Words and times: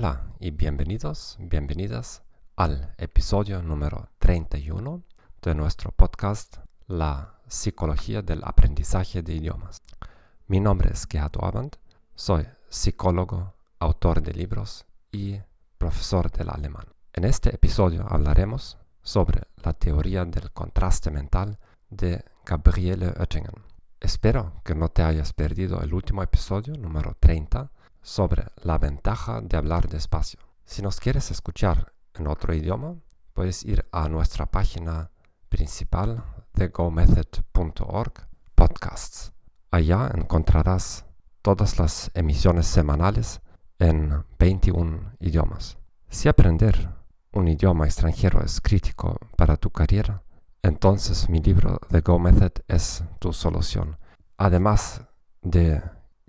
Hola 0.00 0.22
y 0.38 0.52
bienvenidos, 0.52 1.36
bienvenidas 1.40 2.22
al 2.54 2.94
episodio 2.98 3.60
número 3.62 4.10
31 4.20 5.02
de 5.42 5.54
nuestro 5.56 5.90
podcast 5.90 6.58
La 6.86 7.34
psicología 7.48 8.22
del 8.22 8.42
aprendizaje 8.44 9.22
de 9.22 9.34
idiomas. 9.34 9.82
Mi 10.46 10.60
nombre 10.60 10.92
es 10.92 11.04
Gerhard 11.10 11.32
Orband, 11.38 11.78
soy 12.14 12.46
psicólogo, 12.68 13.54
autor 13.80 14.22
de 14.22 14.34
libros 14.34 14.86
y 15.10 15.40
profesor 15.78 16.30
del 16.30 16.50
alemán. 16.50 16.86
En 17.12 17.24
este 17.24 17.52
episodio 17.52 18.06
hablaremos 18.08 18.78
sobre 19.02 19.48
la 19.64 19.72
teoría 19.72 20.24
del 20.24 20.52
contraste 20.52 21.10
mental 21.10 21.58
de 21.90 22.24
Gabriele 22.46 23.14
Oettingen. 23.18 23.64
Espero 23.98 24.62
que 24.62 24.76
no 24.76 24.90
te 24.90 25.02
hayas 25.02 25.32
perdido 25.32 25.82
el 25.82 25.92
último 25.92 26.22
episodio, 26.22 26.74
número 26.74 27.16
30, 27.18 27.72
sobre 28.08 28.46
la 28.62 28.78
ventaja 28.78 29.42
de 29.42 29.58
hablar 29.58 29.86
despacio. 29.88 30.40
Si 30.64 30.80
nos 30.80 30.98
quieres 30.98 31.30
escuchar 31.30 31.92
en 32.14 32.26
otro 32.26 32.54
idioma, 32.54 32.96
puedes 33.34 33.64
ir 33.64 33.86
a 33.92 34.08
nuestra 34.08 34.46
página 34.46 35.10
principal 35.50 36.24
de 36.54 36.68
gomethod.org 36.68 38.12
podcasts. 38.54 39.32
Allá 39.70 40.10
encontrarás 40.14 41.04
todas 41.42 41.78
las 41.78 42.10
emisiones 42.14 42.66
semanales 42.66 43.42
en 43.78 44.24
21 44.38 45.16
idiomas. 45.20 45.76
Si 46.08 46.28
aprender 46.28 46.88
un 47.32 47.46
idioma 47.46 47.84
extranjero 47.84 48.42
es 48.42 48.62
crítico 48.62 49.18
para 49.36 49.58
tu 49.58 49.70
carrera, 49.70 50.22
entonces 50.62 51.28
mi 51.28 51.40
libro 51.40 51.78
The 51.90 52.00
Go 52.00 52.18
Method 52.18 52.62
es 52.68 53.04
tu 53.20 53.34
solución. 53.34 53.98
Además 54.38 55.02
de 55.42 55.82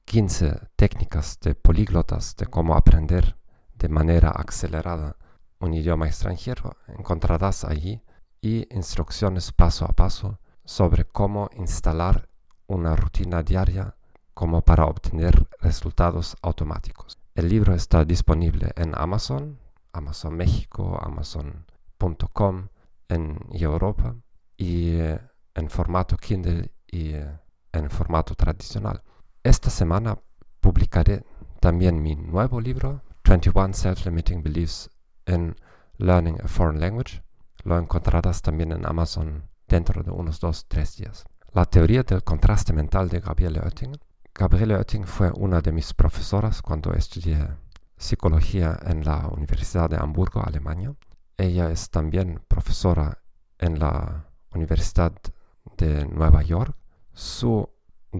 15 0.09 0.69
técnicas 0.75 1.39
de 1.39 1.53
políglotas 1.53 2.35
de 2.35 2.47
cómo 2.47 2.73
aprender 2.73 3.37
de 3.75 3.89
manera 3.89 4.31
acelerada 4.31 5.15
un 5.59 5.75
idioma 5.75 6.07
extranjero, 6.07 6.77
encontrarás 6.87 7.63
allí 7.63 8.01
y 8.41 8.65
instrucciones 8.75 9.51
paso 9.51 9.85
a 9.85 9.89
paso 9.89 10.39
sobre 10.65 11.05
cómo 11.05 11.51
instalar 11.55 12.27
una 12.65 12.95
rutina 12.95 13.43
diaria 13.43 13.97
como 14.33 14.63
para 14.63 14.85
obtener 14.85 15.47
resultados 15.59 16.35
automáticos. 16.41 17.19
El 17.35 17.47
libro 17.47 17.75
está 17.75 18.03
disponible 18.03 18.71
en 18.77 18.93
Amazon, 18.97 19.59
Amazon 19.93 20.35
México, 20.35 20.97
Amazon.com 20.99 22.69
en 23.09 23.37
Europa 23.51 24.15
y 24.57 24.89
eh, 24.89 25.19
en 25.53 25.69
formato 25.69 26.17
Kindle 26.17 26.71
y 26.87 27.11
eh, 27.11 27.29
en 27.73 27.91
formato 27.91 28.33
tradicional. 28.33 29.03
Esta 29.49 29.71
semana 29.71 30.15
publicaré 30.59 31.25
también 31.59 32.03
mi 32.03 32.15
nuevo 32.15 32.61
libro, 32.61 33.01
21 33.27 33.73
Self-Limiting 33.73 34.43
Beliefs 34.43 34.91
in 35.25 35.55
Learning 35.97 36.39
a 36.43 36.47
Foreign 36.47 36.79
Language. 36.79 37.23
Lo 37.63 37.79
encontrarás 37.79 38.43
también 38.43 38.71
en 38.73 38.85
Amazon 38.85 39.49
dentro 39.67 40.03
de 40.03 40.11
unos 40.11 40.39
2-3 40.39 40.97
días. 40.97 41.25
La 41.51 41.65
teoría 41.65 42.03
del 42.03 42.23
contraste 42.23 42.73
mental 42.73 43.09
de 43.09 43.21
Gabriele 43.21 43.59
Oettingen. 43.61 43.99
Gabriele 44.35 44.75
Oettingen 44.75 45.07
fue 45.07 45.31
una 45.31 45.61
de 45.61 45.71
mis 45.71 45.95
profesoras 45.95 46.61
cuando 46.61 46.93
estudié 46.93 47.47
psicología 47.97 48.77
en 48.85 49.03
la 49.03 49.29
Universidad 49.29 49.89
de 49.89 49.97
Hamburgo, 49.97 50.43
Alemania. 50.45 50.93
Ella 51.37 51.71
es 51.71 51.89
también 51.89 52.39
profesora 52.47 53.23
en 53.57 53.79
la 53.79 54.29
Universidad 54.53 55.13
de 55.75 56.05
Nueva 56.05 56.43
York. 56.43 56.77
Su 57.13 57.67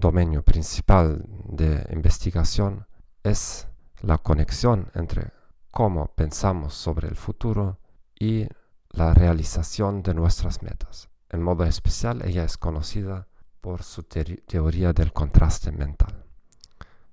dominio 0.00 0.42
principal 0.42 1.24
de 1.44 1.86
investigación 1.92 2.86
es 3.22 3.68
la 4.00 4.18
conexión 4.18 4.90
entre 4.94 5.30
cómo 5.70 6.08
pensamos 6.14 6.74
sobre 6.74 7.08
el 7.08 7.16
futuro 7.16 7.78
y 8.18 8.48
la 8.90 9.14
realización 9.14 10.02
de 10.02 10.14
nuestras 10.14 10.62
metas. 10.62 11.08
En 11.28 11.42
modo 11.42 11.64
especial, 11.64 12.22
ella 12.24 12.44
es 12.44 12.56
conocida 12.56 13.28
por 13.60 13.82
su 13.82 14.02
teoría 14.02 14.92
del 14.92 15.12
contraste 15.12 15.70
mental. 15.70 16.24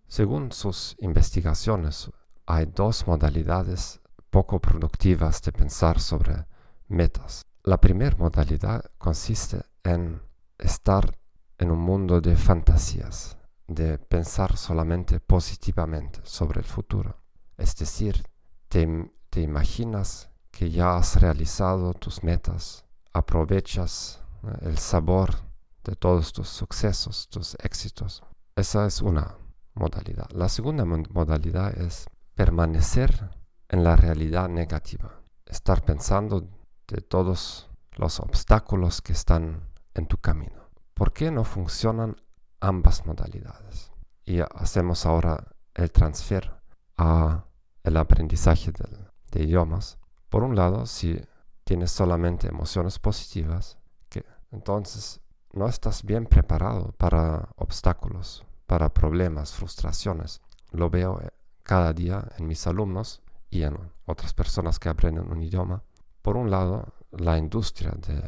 Según 0.08 0.52
sus 0.52 0.96
investigaciones, 1.00 2.10
hay 2.46 2.66
dos 2.66 3.06
modalidades 3.06 4.00
poco 4.30 4.60
productivas 4.60 5.42
de 5.42 5.52
pensar 5.52 6.00
sobre 6.00 6.46
metas. 6.88 7.46
La 7.64 7.80
primera 7.80 8.16
modalidad 8.18 8.86
consiste 8.98 9.62
en 9.84 10.22
estar 10.58 11.18
en 11.58 11.72
un 11.72 11.80
mundo 11.80 12.22
de 12.22 12.36
fantasías, 12.36 13.38
de 13.68 13.98
pensar 13.98 14.58
solamente 14.58 15.20
positivamente 15.20 16.22
sobre 16.24 16.60
el 16.60 16.66
futuro. 16.66 17.18
Es 17.58 17.76
decir, 17.76 18.24
te, 18.68 18.88
imaginas 19.36 20.30
que 20.52 20.72
ya 20.72 20.98
has 20.98 21.22
realizado 21.22 21.94
tus 21.94 22.24
metas, 22.24 22.86
aprovechas 23.14 24.24
el 24.62 24.78
sabor 24.78 25.36
de 25.84 25.96
todos 25.96 26.34
tus 26.34 26.50
sucesos, 26.50 27.28
tus 27.30 27.56
éxitos. 27.64 28.24
Esa 28.56 28.86
es 28.88 29.02
una 29.02 29.38
modalidad. 29.74 30.30
La 30.32 30.50
segunda 30.50 30.86
modalidad 30.86 31.78
es 31.78 32.08
permanecer 32.34 33.30
en 33.70 33.84
la 33.84 33.96
realidad 33.96 34.50
negativa, 34.50 35.22
estar 35.46 35.84
pensando 35.84 36.48
de 36.88 37.02
todos 37.02 37.70
los 37.94 38.20
obstáculos 38.20 39.02
que 39.02 39.14
están 39.14 39.70
en 39.94 40.08
tu 40.08 40.18
camino. 40.18 40.67
¿Por 40.98 41.14
qué 41.14 41.30
no 41.30 41.44
funcionan 41.44 42.18
ambas 42.60 43.06
modalidades? 43.06 43.92
Y 44.26 44.40
hacemos 44.40 45.06
ahora 45.06 45.38
el 45.76 45.92
transfer 45.92 46.52
a 46.98 47.46
el 47.84 47.98
aprendizaje 47.98 48.72
de, 48.72 49.44
idiomas. 49.44 50.00
Por 50.28 50.44
un 50.44 50.56
lado, 50.56 50.88
si 50.88 51.22
tienes 51.64 51.92
solamente 51.92 52.48
emociones 52.48 52.98
positivas, 52.98 53.78
que 54.10 54.26
entonces 54.52 55.22
no 55.54 55.68
estás 55.68 56.02
bien 56.02 56.26
preparado 56.26 56.94
para 56.94 57.50
obstáculos, 57.58 58.44
para 58.66 58.92
problemas, 58.92 59.54
frustraciones. 59.54 60.42
Lo 60.72 60.90
veo 60.90 61.22
eh, 61.22 61.30
cada 61.62 61.94
día 61.94 62.28
en 62.40 62.48
mis 62.48 62.66
alumnos 62.66 63.22
y 63.52 63.62
en 63.62 63.78
otras 64.06 64.34
personas 64.34 64.80
que 64.80 64.90
aprenden 64.90 65.32
un 65.32 65.44
idioma. 65.44 65.84
Por 66.24 66.38
un 66.38 66.50
lado, 66.50 66.92
la 67.12 67.38
industria 67.38 67.92
de 67.92 68.20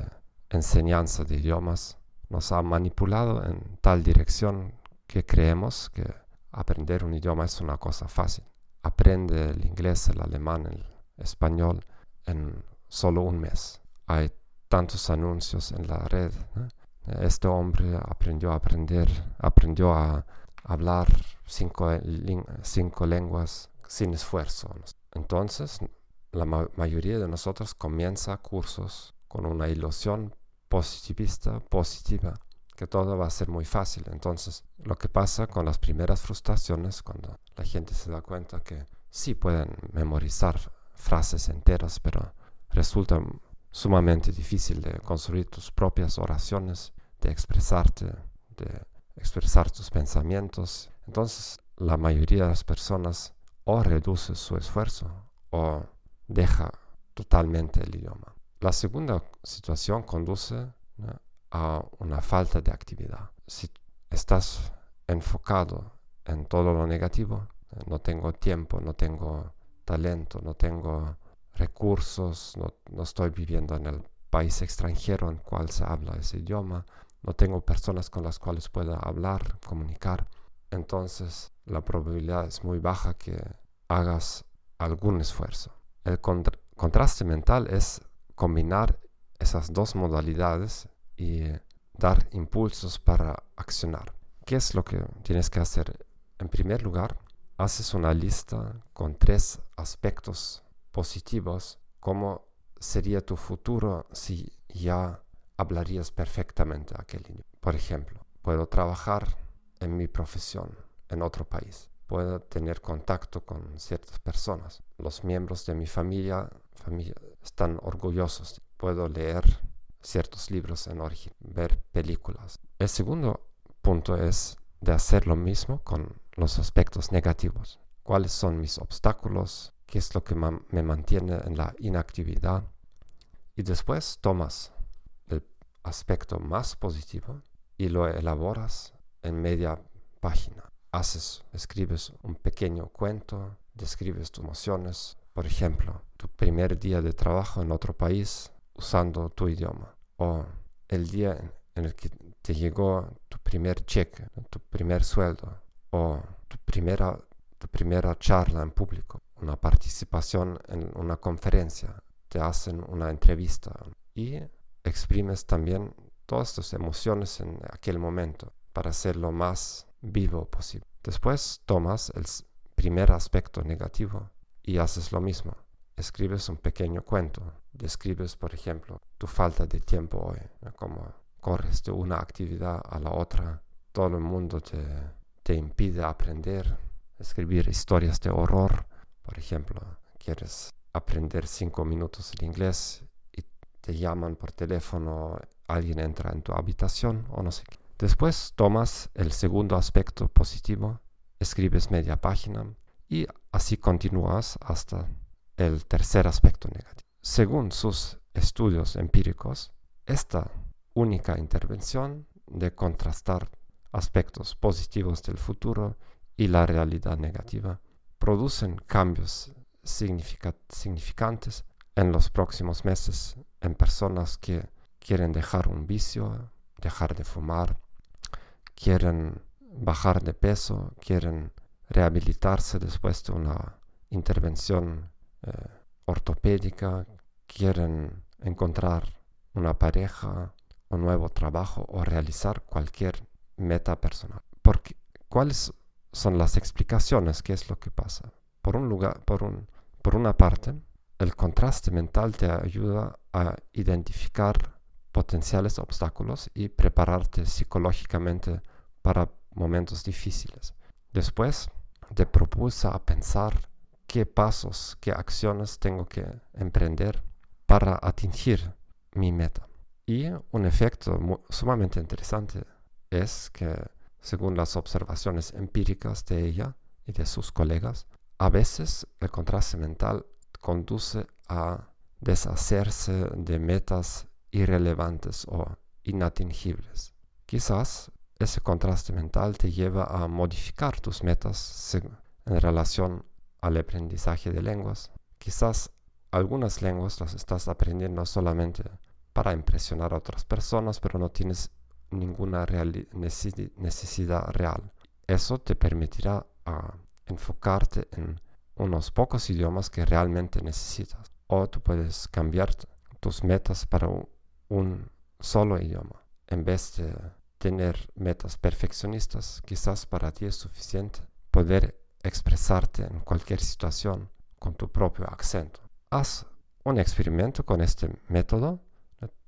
enseñanza 0.51 1.23
de 1.23 1.35
idiomas 1.37 1.98
nos 2.29 2.51
ha 2.51 2.61
manipulado 2.61 3.43
en 3.43 3.77
tal 3.81 4.03
dirección 4.03 4.73
que 5.07 5.25
creemos 5.25 5.89
que 5.89 6.05
aprender 6.51 7.03
un 7.03 7.13
idioma 7.13 7.45
es 7.45 7.59
una 7.61 7.77
cosa 7.77 8.07
fácil. 8.07 8.45
Aprende 8.83 9.49
el 9.49 9.65
inglés, 9.65 10.07
el 10.09 10.21
alemán, 10.21 10.67
el 10.67 10.85
español 11.17 11.85
en 12.25 12.63
solo 12.87 13.21
un 13.21 13.39
mes. 13.39 13.81
Hay 14.05 14.31
tantos 14.67 15.09
anuncios 15.09 15.71
en 15.71 15.87
la 15.87 15.97
red. 15.97 16.31
Este 17.21 17.47
hombre 17.47 17.97
aprendió 17.97 18.51
a 18.51 18.55
aprender, 18.55 19.09
aprendió 19.39 19.93
a 19.93 20.25
hablar 20.63 21.07
cinco, 21.45 21.89
cinco 22.61 23.05
lenguas 23.05 23.69
sin 23.87 24.13
esfuerzo. 24.13 24.73
Entonces, 25.13 25.79
la 26.31 26.45
mayoría 26.45 27.17
de 27.17 27.27
nosotros 27.27 27.73
comienza 27.73 28.37
cursos 28.37 29.15
con 29.27 29.45
una 29.45 29.67
ilusión 29.67 30.35
positivista, 30.69 31.59
positiva, 31.59 32.39
que 32.75 32.87
todo 32.87 33.17
va 33.17 33.27
a 33.27 33.29
ser 33.29 33.49
muy 33.49 33.65
fácil. 33.65 34.05
Entonces, 34.11 34.63
lo 34.77 34.95
que 34.95 35.09
pasa 35.09 35.47
con 35.47 35.65
las 35.65 35.77
primeras 35.77 36.21
frustraciones, 36.21 37.03
cuando 37.03 37.39
la 37.57 37.65
gente 37.65 37.93
se 37.93 38.09
da 38.09 38.21
cuenta 38.21 38.61
que 38.61 38.85
sí 39.09 39.35
pueden 39.35 39.75
memorizar 39.91 40.57
frases 40.93 41.49
enteras, 41.49 41.99
pero 41.99 42.33
resulta 42.69 43.21
sumamente 43.71 44.31
difícil 44.31 44.81
de 44.81 44.99
construir 44.99 45.49
tus 45.49 45.71
propias 45.71 46.17
oraciones, 46.17 46.93
de 47.19 47.31
expresarte, 47.31 48.05
de 48.55 48.85
expresar 49.15 49.69
tus 49.71 49.89
pensamientos. 49.89 50.89
Entonces, 51.05 51.59
la 51.77 51.97
mayoría 51.97 52.43
de 52.43 52.49
las 52.49 52.63
personas 52.63 53.33
o 53.65 53.83
reduce 53.83 54.35
su 54.35 54.55
esfuerzo 54.57 55.11
o 55.49 55.83
deja 56.27 56.71
totalmente 57.13 57.83
el 57.83 57.95
idioma. 57.95 58.35
La 58.61 58.73
segunda 58.73 59.23
situación 59.41 60.03
conduce 60.03 60.73
a 61.51 61.85
una 61.99 62.21
falta 62.21 62.59
de 62.59 62.71
actividad. 62.71 63.31
Si 63.47 63.69
estás 64.09 64.73
enfocado 65.07 65.93
en 66.25 66.45
todo 66.45 66.73
lo 66.73 66.85
negativo, 66.85 67.47
no 67.87 67.99
tengo 67.99 68.33
tiempo, 68.33 68.81
no 68.81 68.93
tengo 68.93 69.53
talento, 69.85 70.41
no 70.43 70.55
tengo 70.55 71.17
recursos, 71.53 72.55
no, 72.57 72.73
no 72.91 73.03
estoy 73.03 73.29
viviendo 73.29 73.75
en 73.75 73.85
el 73.85 74.03
país 74.29 74.61
extranjero 74.61 75.29
en 75.29 75.37
cual 75.37 75.69
se 75.69 75.83
habla 75.83 76.17
ese 76.17 76.39
idioma, 76.39 76.85
no 77.23 77.33
tengo 77.33 77.61
personas 77.61 78.09
con 78.09 78.23
las 78.23 78.39
cuales 78.39 78.67
pueda 78.69 78.95
hablar, 78.97 79.59
comunicar, 79.65 80.27
entonces 80.69 81.51
la 81.65 81.81
probabilidad 81.81 82.45
es 82.45 82.63
muy 82.63 82.79
baja 82.79 83.13
que 83.13 83.41
hagas 83.87 84.45
algún 84.77 85.21
esfuerzo. 85.21 85.71
El 86.03 86.19
contraste 86.19 87.25
mental 87.25 87.67
es 87.67 88.01
combinar 88.39 88.97
esas 89.37 89.73
dos 89.73 89.95
modalidades 89.95 90.87
y 91.17 91.43
dar 91.91 92.29
impulsos 92.31 92.97
para 92.97 93.43
accionar. 93.57 94.15
¿Qué 94.45 94.55
es 94.55 94.73
lo 94.75 94.85
que 94.85 94.97
tienes 95.23 95.49
que 95.49 95.59
hacer? 95.59 96.05
En 96.37 96.47
primer 96.47 96.81
lugar, 96.81 97.19
haces 97.57 97.93
una 97.93 98.13
lista 98.13 98.81
con 98.93 99.15
tres 99.15 99.59
aspectos 99.75 100.63
positivos, 100.89 101.79
cómo 101.99 102.45
sería 102.79 103.19
tu 103.19 103.35
futuro 103.35 104.07
si 104.13 104.49
ya 104.69 105.21
hablarías 105.57 106.09
perfectamente 106.09 106.95
aquel 106.97 107.23
idioma. 107.23 107.43
Por 107.59 107.75
ejemplo, 107.75 108.21
puedo 108.41 108.67
trabajar 108.67 109.37
en 109.81 109.97
mi 109.97 110.07
profesión 110.07 110.77
en 111.09 111.23
otro 111.23 111.43
país. 111.43 111.89
Puedo 112.07 112.39
tener 112.39 112.79
contacto 112.79 113.45
con 113.45 113.77
ciertas 113.77 114.17
personas. 114.19 114.81
Los 114.97 115.25
miembros 115.25 115.65
de 115.65 115.75
mi 115.75 115.87
familia, 115.87 116.49
familia 116.79 117.13
están 117.43 117.79
orgullosos. 117.81 118.61
Puedo 118.77 119.07
leer 119.07 119.43
ciertos 120.01 120.49
libros 120.51 120.87
en 120.87 121.01
origen, 121.01 121.33
ver 121.39 121.81
películas. 121.91 122.59
El 122.77 122.89
segundo 122.89 123.45
punto 123.81 124.15
es 124.15 124.57
de 124.81 124.93
hacer 124.93 125.27
lo 125.27 125.35
mismo 125.35 125.79
con 125.83 126.21
los 126.35 126.57
aspectos 126.59 127.11
negativos. 127.11 127.79
¿Cuáles 128.03 128.31
son 128.31 128.59
mis 128.59 128.77
obstáculos? 128.77 129.73
¿Qué 129.85 129.99
es 129.99 130.13
lo 130.15 130.23
que 130.23 130.35
me 130.35 130.83
mantiene 130.83 131.35
en 131.45 131.57
la 131.57 131.73
inactividad? 131.79 132.63
Y 133.55 133.63
después 133.63 134.19
tomas 134.21 134.71
aspecto 135.83 136.39
más 136.39 136.75
positivo 136.75 137.41
y 137.77 137.89
lo 137.89 138.07
elaboras 138.07 138.93
en 139.21 139.41
media 139.41 139.81
página. 140.19 140.63
Haces, 140.91 141.43
escribes 141.53 142.13
un 142.23 142.35
pequeño 142.35 142.87
cuento, 142.87 143.57
describes 143.73 144.31
tus 144.31 144.43
emociones, 144.43 145.17
por 145.33 145.45
ejemplo, 145.45 146.01
tu 146.17 146.27
primer 146.27 146.77
día 146.79 147.01
de 147.01 147.13
trabajo 147.13 147.61
en 147.61 147.71
otro 147.71 147.93
país 147.93 148.51
usando 148.73 149.29
tu 149.29 149.47
idioma 149.47 149.95
o 150.17 150.45
el 150.87 151.09
día 151.09 151.37
en 151.75 151.85
el 151.85 151.95
que 151.95 152.09
te 152.41 152.53
llegó 152.53 153.07
tu 153.27 153.37
primer 153.39 153.85
cheque, 153.85 154.27
tu 154.49 154.59
primer 154.59 155.03
sueldo 155.03 155.61
o 155.91 156.19
tu 156.47 156.57
primera, 156.65 157.17
tu 157.57 157.67
primera 157.67 158.17
charla 158.17 158.61
en 158.61 158.71
público, 158.71 159.21
una 159.35 159.55
participación 159.55 160.59
en 160.67 160.91
una 160.95 161.17
conferencia, 161.17 162.03
te 162.27 162.39
hacen 162.39 162.83
una 162.87 163.09
entrevista 163.09 163.73
y 164.13 164.39
exprimes 164.83 165.45
también 165.45 165.93
todas 166.25 166.53
tus 166.53 166.73
emociones 166.73 167.39
en 167.39 167.59
aquel 167.71 167.97
momento 167.97 168.53
para 168.73 168.93
ser 168.93 169.15
lo 169.15 169.31
más 169.31 169.87
vivo 170.01 170.45
posible. 170.45 170.85
Después 171.03 171.61
tomas 171.65 172.11
el 172.15 172.25
primer 172.75 173.11
aspecto 173.11 173.61
negativo 173.63 174.29
y 174.69 174.77
haces 174.77 175.11
lo 175.11 175.21
mismo. 175.21 175.55
Escribes 175.95 176.49
un 176.49 176.57
pequeño 176.57 177.01
cuento. 177.03 177.41
Describes, 177.71 178.35
por 178.35 178.53
ejemplo, 178.53 179.01
tu 179.17 179.27
falta 179.27 179.65
de 179.65 179.79
tiempo 179.79 180.17
hoy, 180.19 180.39
como 180.75 181.13
corres 181.39 181.83
de 181.83 181.91
una 181.91 182.17
actividad 182.17 182.81
a 182.87 182.99
la 182.99 183.11
otra. 183.11 183.61
Todo 183.91 184.17
el 184.17 184.23
mundo 184.23 184.61
te, 184.61 184.79
te 185.43 185.55
impide 185.55 186.03
aprender. 186.03 186.77
Escribir 187.17 187.67
historias 187.67 188.19
de 188.19 188.29
horror. 188.29 188.85
Por 189.21 189.37
ejemplo, 189.37 189.81
quieres 190.17 190.69
aprender 190.93 191.47
cinco 191.47 191.83
minutos 191.85 192.31
de 192.39 192.45
inglés 192.45 193.03
te 193.81 193.97
llaman 193.97 194.35
por 194.35 194.51
teléfono, 194.51 195.39
alguien 195.67 195.99
entra 195.99 196.31
en 196.31 196.43
tu 196.43 196.53
habitación 196.53 197.25
o 197.31 197.41
no 197.41 197.51
sé 197.51 197.63
qué. 197.67 197.77
Después 197.97 198.53
tomas 198.55 199.09
el 199.15 199.31
segundo 199.31 199.75
aspecto 199.75 200.27
positivo, 200.27 200.99
escribes 201.39 201.89
media 201.89 202.21
página 202.21 202.71
y 203.09 203.25
así 203.51 203.77
continúas 203.77 204.57
hasta 204.61 205.07
el 205.57 205.85
tercer 205.85 206.27
aspecto 206.27 206.69
negativo. 206.69 207.09
Según 207.21 207.71
sus 207.71 208.19
estudios 208.33 208.95
empíricos, 208.95 209.73
esta 210.05 210.49
única 210.93 211.37
intervención 211.37 212.27
de 212.47 212.73
contrastar 212.73 213.49
aspectos 213.91 214.55
positivos 214.55 215.23
del 215.23 215.37
futuro 215.37 215.97
y 216.37 216.47
la 216.47 216.65
realidad 216.65 217.17
negativa 217.17 217.81
producen 218.19 218.77
cambios 218.77 219.53
significantes 219.83 221.65
en 221.95 222.11
los 222.11 222.29
próximos 222.29 222.85
meses 222.85 223.35
en 223.61 223.75
personas 223.75 224.37
que 224.37 224.69
quieren 224.99 225.31
dejar 225.31 225.67
un 225.67 225.87
vicio, 225.87 226.51
dejar 226.77 227.15
de 227.15 227.23
fumar, 227.23 227.79
quieren 228.75 229.41
bajar 229.59 230.21
de 230.23 230.33
peso, 230.33 230.93
quieren 230.99 231.51
rehabilitarse 231.89 232.79
después 232.79 233.23
de 233.23 233.33
una 233.33 233.79
intervención 234.09 235.11
eh, 235.43 235.51
ortopédica, 236.05 237.05
quieren 237.45 238.23
encontrar 238.39 239.19
una 239.53 239.77
pareja, 239.77 240.53
un 240.89 241.01
nuevo 241.01 241.29
trabajo 241.29 241.85
o 241.89 242.03
realizar 242.03 242.63
cualquier 242.63 243.27
meta 243.57 243.99
personal. 243.99 244.41
Porque, 244.61 244.95
¿Cuáles 245.27 245.71
son 246.11 246.37
las 246.37 246.57
explicaciones? 246.57 247.43
¿Qué 247.43 247.53
es 247.53 247.69
lo 247.69 247.79
que 247.79 247.91
pasa? 247.91 248.33
Por, 248.61 248.75
un 248.75 248.89
lugar, 248.89 249.23
por, 249.25 249.43
un, 249.43 249.67
por 250.01 250.15
una 250.15 250.35
parte, 250.35 250.73
el 251.19 251.35
contraste 251.35 251.91
mental 251.91 252.35
te 252.35 252.49
ayuda 252.49 253.19
a 253.33 253.55
identificar 253.73 254.79
potenciales 255.11 255.77
obstáculos 255.77 256.49
y 256.53 256.69
prepararte 256.69 257.45
psicológicamente 257.45 258.61
para 259.01 259.29
momentos 259.51 260.03
difíciles. 260.03 260.73
Después 261.11 261.69
te 262.15 262.25
propulsa 262.25 262.89
a 262.89 263.03
pensar 263.03 263.69
qué 264.07 264.25
pasos, 264.25 264.97
qué 264.99 265.11
acciones 265.11 265.79
tengo 265.79 266.05
que 266.05 266.25
emprender 266.53 267.23
para 267.65 267.99
atingir 268.01 268.73
mi 269.13 269.31
meta. 269.31 269.67
Y 270.05 270.25
un 270.51 270.65
efecto 270.65 271.19
sumamente 271.49 271.99
interesante 271.99 272.63
es 273.11 273.51
que, 273.51 273.75
según 274.19 274.57
las 274.57 274.75
observaciones 274.75 275.53
empíricas 275.53 276.25
de 276.25 276.45
ella 276.45 276.75
y 277.05 277.11
de 277.11 277.25
sus 277.25 277.51
colegas, 277.51 278.07
a 278.39 278.49
veces 278.49 279.05
el 279.19 279.29
contraste 279.29 279.77
mental 279.77 280.25
conduce 280.59 281.27
a 281.47 281.89
deshacerse 282.19 283.29
de 283.35 283.59
metas 283.59 284.27
irrelevantes 284.51 285.45
o 285.47 285.77
inatingibles. 286.03 287.13
Quizás 287.45 288.11
ese 288.39 288.61
contraste 288.61 289.13
mental 289.13 289.57
te 289.57 289.71
lleva 289.71 290.05
a 290.05 290.27
modificar 290.27 290.99
tus 290.99 291.23
metas 291.23 291.95
en 292.45 292.61
relación 292.61 293.25
al 293.61 293.77
aprendizaje 293.77 294.51
de 294.51 294.61
lenguas. 294.61 295.11
Quizás 295.37 295.91
algunas 296.31 296.81
lenguas 296.81 297.19
las 297.19 297.33
estás 297.33 297.67
aprendiendo 297.67 298.25
solamente 298.25 298.83
para 299.33 299.51
impresionar 299.53 300.13
a 300.13 300.17
otras 300.17 300.45
personas, 300.45 300.99
pero 300.99 301.19
no 301.19 301.29
tienes 301.29 301.71
ninguna 302.11 302.65
necesidad 302.65 304.47
real. 304.51 304.91
Eso 305.27 305.59
te 305.59 305.75
permitirá 305.75 306.45
ah, 306.65 306.93
enfocarte 307.25 308.07
en 308.13 308.39
unos 308.75 309.11
pocos 309.11 309.49
idiomas 309.49 309.89
que 309.89 310.05
realmente 310.05 310.61
necesitas. 310.61 311.31
O 311.47 311.67
tú 311.67 311.81
puedes 311.81 312.27
cambiar 312.27 312.73
tus 313.19 313.43
metas 313.43 313.85
para 313.85 314.09
un, 314.69 315.11
solo 315.39 315.79
idioma. 315.81 316.23
En 316.47 316.63
vez 316.63 316.95
de 316.97 317.13
tener 317.59 318.11
metas 318.15 318.57
perfeccionistas, 318.57 319.61
quizás 319.65 320.05
para 320.05 320.31
ti 320.31 320.45
es 320.45 320.55
suficiente 320.55 321.19
poder 321.51 322.01
expresarte 322.23 323.03
en 323.03 323.19
cualquier 323.19 323.59
situación 323.59 324.29
con 324.57 324.73
tu 324.75 324.91
propio 324.91 325.27
acento. 325.29 325.81
Haz 326.09 326.45
un 326.83 326.97
experimento 326.97 327.63
con 327.65 327.81
este 327.81 328.09
método. 328.27 328.81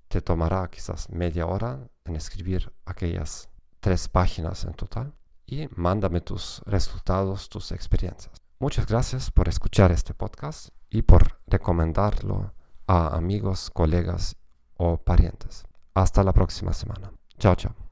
Te 0.07 0.21
tomará 0.21 0.69
quizás 0.69 1.09
media 1.09 1.47
hora 1.47 1.79
en 2.05 2.15
escribir 2.15 2.71
aquellas 2.85 3.49
tres 3.79 4.07
páginas 4.09 4.65
en 4.65 4.73
total 4.73 5.13
y 5.45 5.67
mándame 5.75 6.21
tus 6.21 6.61
resultados, 6.65 7.49
tus 7.49 7.71
experiencias. 7.71 8.33
Muchas 8.59 8.85
gracias 8.85 9.31
por 9.31 9.47
escuchar 9.47 9.91
este 9.91 10.13
podcast 10.13 10.69
y 10.89 11.01
por 11.01 11.39
recomendarlo 11.47 12.53
a 12.87 13.15
amigos, 13.15 13.69
colegas 13.71 14.35
o 14.75 14.97
parientes. 14.97 15.63
Hasta 15.93 16.23
la 16.23 16.33
próxima 16.33 16.73
semana. 16.73 17.11
Chao, 17.39 17.55
chao. 17.55 17.90